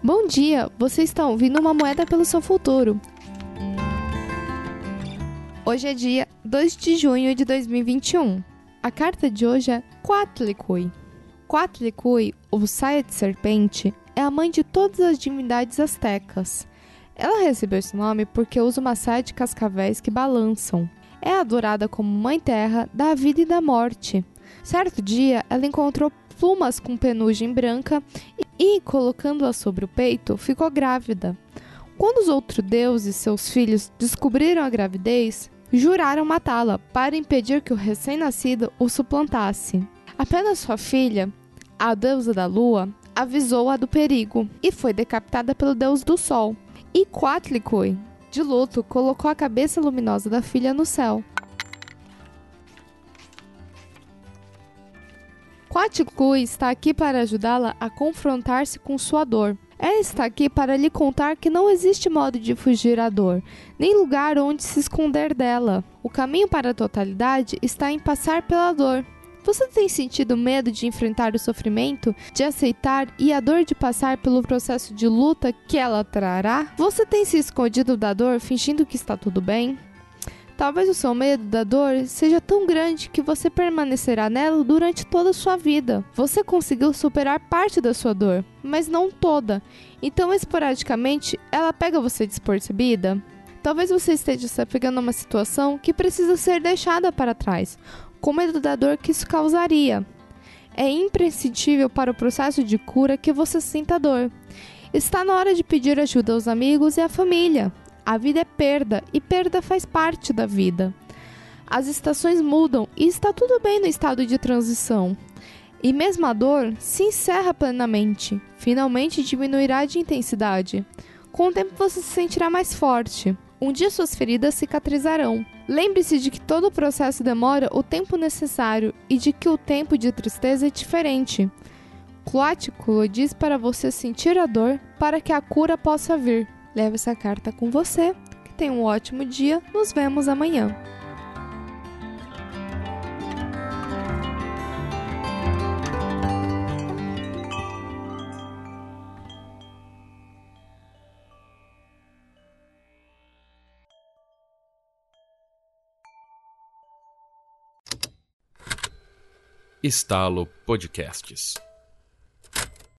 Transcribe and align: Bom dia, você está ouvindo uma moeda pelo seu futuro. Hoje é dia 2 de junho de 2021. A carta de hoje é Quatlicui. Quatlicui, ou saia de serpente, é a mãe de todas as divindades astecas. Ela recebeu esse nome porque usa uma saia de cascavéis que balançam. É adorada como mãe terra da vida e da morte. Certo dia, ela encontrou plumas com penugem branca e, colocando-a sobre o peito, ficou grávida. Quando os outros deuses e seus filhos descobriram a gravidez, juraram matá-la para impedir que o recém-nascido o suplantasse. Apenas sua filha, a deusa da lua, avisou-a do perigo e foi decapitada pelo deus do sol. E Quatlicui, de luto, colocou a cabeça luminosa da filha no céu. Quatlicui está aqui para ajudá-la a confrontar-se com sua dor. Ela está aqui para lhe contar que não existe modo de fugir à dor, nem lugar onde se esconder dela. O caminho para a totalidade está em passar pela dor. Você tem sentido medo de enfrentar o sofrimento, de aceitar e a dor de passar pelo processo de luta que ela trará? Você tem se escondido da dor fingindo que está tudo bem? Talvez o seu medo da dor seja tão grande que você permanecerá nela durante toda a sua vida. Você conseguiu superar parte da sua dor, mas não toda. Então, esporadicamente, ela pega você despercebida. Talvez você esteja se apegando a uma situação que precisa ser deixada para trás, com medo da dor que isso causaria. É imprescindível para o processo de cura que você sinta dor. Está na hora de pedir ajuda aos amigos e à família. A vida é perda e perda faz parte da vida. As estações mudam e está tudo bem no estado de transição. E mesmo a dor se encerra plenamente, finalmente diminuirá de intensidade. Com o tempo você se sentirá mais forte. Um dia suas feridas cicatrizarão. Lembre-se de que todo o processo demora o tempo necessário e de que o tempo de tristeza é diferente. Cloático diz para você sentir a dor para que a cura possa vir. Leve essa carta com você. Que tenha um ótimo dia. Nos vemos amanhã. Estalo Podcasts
Bom 0.00 0.28
dia, 0.28 0.70
você 0.78 1.02
está 1.02 1.26
ouvindo 1.26 1.58
uma 1.58 1.74
moeda 1.74 2.06
pelo 2.06 2.24
seu 2.24 2.40
futuro. 2.40 3.00
Hoje 5.66 5.88
é 5.88 5.92
dia 5.92 6.28
2 6.44 6.76
de 6.76 6.96
junho 6.96 7.34
de 7.34 7.44
2021. 7.44 8.40
A 8.80 8.92
carta 8.92 9.28
de 9.28 9.44
hoje 9.44 9.72
é 9.72 9.82
Quatlicui. 10.04 10.92
Quatlicui, 11.48 12.32
ou 12.48 12.64
saia 12.64 13.02
de 13.02 13.12
serpente, 13.12 13.92
é 14.14 14.20
a 14.20 14.30
mãe 14.30 14.52
de 14.52 14.62
todas 14.62 15.00
as 15.00 15.18
divindades 15.18 15.80
astecas. 15.80 16.68
Ela 17.16 17.42
recebeu 17.42 17.80
esse 17.80 17.96
nome 17.96 18.24
porque 18.24 18.60
usa 18.60 18.80
uma 18.80 18.94
saia 18.94 19.24
de 19.24 19.34
cascavéis 19.34 20.00
que 20.00 20.12
balançam. 20.12 20.88
É 21.20 21.32
adorada 21.32 21.88
como 21.88 22.08
mãe 22.08 22.38
terra 22.38 22.88
da 22.94 23.16
vida 23.16 23.40
e 23.40 23.44
da 23.44 23.60
morte. 23.60 24.24
Certo 24.62 25.00
dia, 25.02 25.44
ela 25.48 25.66
encontrou 25.66 26.12
plumas 26.38 26.78
com 26.78 26.96
penugem 26.96 27.52
branca 27.52 28.02
e, 28.58 28.80
colocando-a 28.80 29.52
sobre 29.52 29.84
o 29.84 29.88
peito, 29.88 30.36
ficou 30.36 30.70
grávida. 30.70 31.36
Quando 31.96 32.18
os 32.18 32.28
outros 32.28 32.64
deuses 32.64 33.16
e 33.16 33.18
seus 33.18 33.50
filhos 33.50 33.92
descobriram 33.98 34.62
a 34.62 34.70
gravidez, 34.70 35.50
juraram 35.72 36.24
matá-la 36.24 36.78
para 36.78 37.16
impedir 37.16 37.60
que 37.60 37.72
o 37.72 37.76
recém-nascido 37.76 38.72
o 38.78 38.88
suplantasse. 38.88 39.86
Apenas 40.16 40.60
sua 40.60 40.76
filha, 40.76 41.32
a 41.78 41.94
deusa 41.94 42.32
da 42.32 42.46
lua, 42.46 42.88
avisou-a 43.14 43.76
do 43.76 43.88
perigo 43.88 44.48
e 44.62 44.70
foi 44.70 44.92
decapitada 44.92 45.54
pelo 45.54 45.74
deus 45.74 46.04
do 46.04 46.16
sol. 46.16 46.56
E 46.94 47.04
Quatlicui, 47.04 47.98
de 48.30 48.42
luto, 48.42 48.82
colocou 48.84 49.30
a 49.30 49.34
cabeça 49.34 49.80
luminosa 49.80 50.30
da 50.30 50.42
filha 50.42 50.72
no 50.72 50.86
céu. 50.86 51.22
Quatlicui 55.68 56.42
está 56.42 56.70
aqui 56.70 56.94
para 56.94 57.20
ajudá-la 57.20 57.76
a 57.78 57.90
confrontar-se 57.90 58.78
com 58.78 58.96
sua 58.96 59.24
dor. 59.24 59.56
Ela 59.78 60.00
está 60.00 60.24
aqui 60.24 60.48
para 60.48 60.76
lhe 60.76 60.90
contar 60.90 61.36
que 61.36 61.50
não 61.50 61.70
existe 61.70 62.08
modo 62.08 62.38
de 62.38 62.56
fugir 62.56 62.98
à 62.98 63.08
dor, 63.08 63.42
nem 63.78 63.96
lugar 63.96 64.38
onde 64.38 64.62
se 64.62 64.80
esconder 64.80 65.32
dela. 65.34 65.84
O 66.02 66.10
caminho 66.10 66.48
para 66.48 66.70
a 66.70 66.74
totalidade 66.74 67.58
está 67.62 67.92
em 67.92 67.98
passar 67.98 68.42
pela 68.42 68.72
dor. 68.72 69.04
Você 69.44 69.68
tem 69.68 69.88
sentido 69.88 70.36
medo 70.36 70.70
de 70.70 70.86
enfrentar 70.86 71.34
o 71.34 71.38
sofrimento, 71.38 72.14
de 72.34 72.42
aceitar 72.42 73.08
e 73.18 73.32
a 73.32 73.38
dor 73.38 73.64
de 73.64 73.74
passar 73.74 74.18
pelo 74.18 74.42
processo 74.42 74.92
de 74.92 75.06
luta 75.06 75.52
que 75.52 75.78
ela 75.78 76.02
trará? 76.02 76.72
Você 76.76 77.06
tem 77.06 77.24
se 77.24 77.38
escondido 77.38 77.96
da 77.96 78.12
dor 78.12 78.40
fingindo 78.40 78.84
que 78.84 78.96
está 78.96 79.16
tudo 79.16 79.40
bem? 79.40 79.78
Talvez 80.58 80.88
o 80.88 80.94
seu 80.94 81.14
medo 81.14 81.44
da 81.44 81.62
dor 81.62 82.04
seja 82.06 82.40
tão 82.40 82.66
grande 82.66 83.08
que 83.10 83.22
você 83.22 83.48
permanecerá 83.48 84.28
nela 84.28 84.64
durante 84.64 85.06
toda 85.06 85.30
a 85.30 85.32
sua 85.32 85.56
vida. 85.56 86.04
Você 86.12 86.42
conseguiu 86.42 86.92
superar 86.92 87.38
parte 87.38 87.80
da 87.80 87.94
sua 87.94 88.12
dor, 88.12 88.44
mas 88.60 88.88
não 88.88 89.08
toda. 89.08 89.62
Então, 90.02 90.34
esporadicamente, 90.34 91.38
ela 91.52 91.72
pega 91.72 92.00
você 92.00 92.26
despercebida. 92.26 93.22
Talvez 93.62 93.90
você 93.90 94.14
esteja 94.14 94.48
se 94.48 94.60
apegando 94.60 94.98
a 94.98 95.00
uma 95.00 95.12
situação 95.12 95.78
que 95.78 95.94
precisa 95.94 96.36
ser 96.36 96.60
deixada 96.60 97.12
para 97.12 97.36
trás, 97.36 97.78
com 98.20 98.32
medo 98.32 98.58
da 98.58 98.74
dor 98.74 98.96
que 98.96 99.12
isso 99.12 99.28
causaria. 99.28 100.04
É 100.76 100.90
imprescindível 100.90 101.88
para 101.88 102.10
o 102.10 102.14
processo 102.14 102.64
de 102.64 102.78
cura 102.78 103.16
que 103.16 103.32
você 103.32 103.60
sinta 103.60 103.96
dor. 103.96 104.28
Está 104.92 105.24
na 105.24 105.34
hora 105.34 105.54
de 105.54 105.62
pedir 105.62 106.00
ajuda 106.00 106.32
aos 106.32 106.48
amigos 106.48 106.96
e 106.96 107.00
à 107.00 107.08
família. 107.08 107.72
A 108.08 108.16
vida 108.16 108.40
é 108.40 108.44
perda 108.44 109.04
e 109.12 109.20
perda 109.20 109.60
faz 109.60 109.84
parte 109.84 110.32
da 110.32 110.46
vida. 110.46 110.94
As 111.66 111.86
estações 111.86 112.40
mudam 112.40 112.88
e 112.96 113.06
está 113.06 113.34
tudo 113.34 113.60
bem 113.60 113.80
no 113.80 113.86
estado 113.86 114.24
de 114.24 114.38
transição. 114.38 115.14
E 115.82 115.92
mesmo 115.92 116.24
a 116.24 116.32
dor 116.32 116.72
se 116.78 117.02
encerra 117.02 117.52
plenamente, 117.52 118.40
finalmente 118.56 119.22
diminuirá 119.22 119.84
de 119.84 119.98
intensidade. 119.98 120.86
Com 121.30 121.48
o 121.48 121.52
tempo 121.52 121.74
você 121.76 122.00
se 122.00 122.06
sentirá 122.06 122.48
mais 122.48 122.72
forte. 122.72 123.36
Um 123.60 123.72
dia 123.72 123.90
suas 123.90 124.14
feridas 124.14 124.54
cicatrizarão. 124.54 125.44
Lembre-se 125.68 126.18
de 126.18 126.30
que 126.30 126.40
todo 126.40 126.68
o 126.68 126.72
processo 126.72 127.22
demora 127.22 127.68
o 127.74 127.82
tempo 127.82 128.16
necessário 128.16 128.94
e 129.10 129.18
de 129.18 129.34
que 129.34 129.50
o 129.50 129.58
tempo 129.58 129.98
de 129.98 130.10
tristeza 130.12 130.68
é 130.68 130.70
diferente. 130.70 131.50
Cloático 132.24 133.06
diz 133.06 133.34
para 133.34 133.58
você 133.58 133.90
sentir 133.90 134.38
a 134.38 134.46
dor 134.46 134.80
para 134.98 135.20
que 135.20 135.30
a 135.30 135.42
cura 135.42 135.76
possa 135.76 136.16
vir. 136.16 136.48
Leve 136.74 136.94
essa 136.96 137.14
carta 137.14 137.52
com 137.52 137.70
você. 137.70 138.14
Que 138.44 138.54
tenha 138.54 138.72
um 138.72 138.82
ótimo 138.82 139.24
dia. 139.24 139.62
Nos 139.72 139.92
vemos 139.92 140.28
amanhã. 140.28 140.74
Estalo 159.82 160.46
Podcasts 160.66 161.54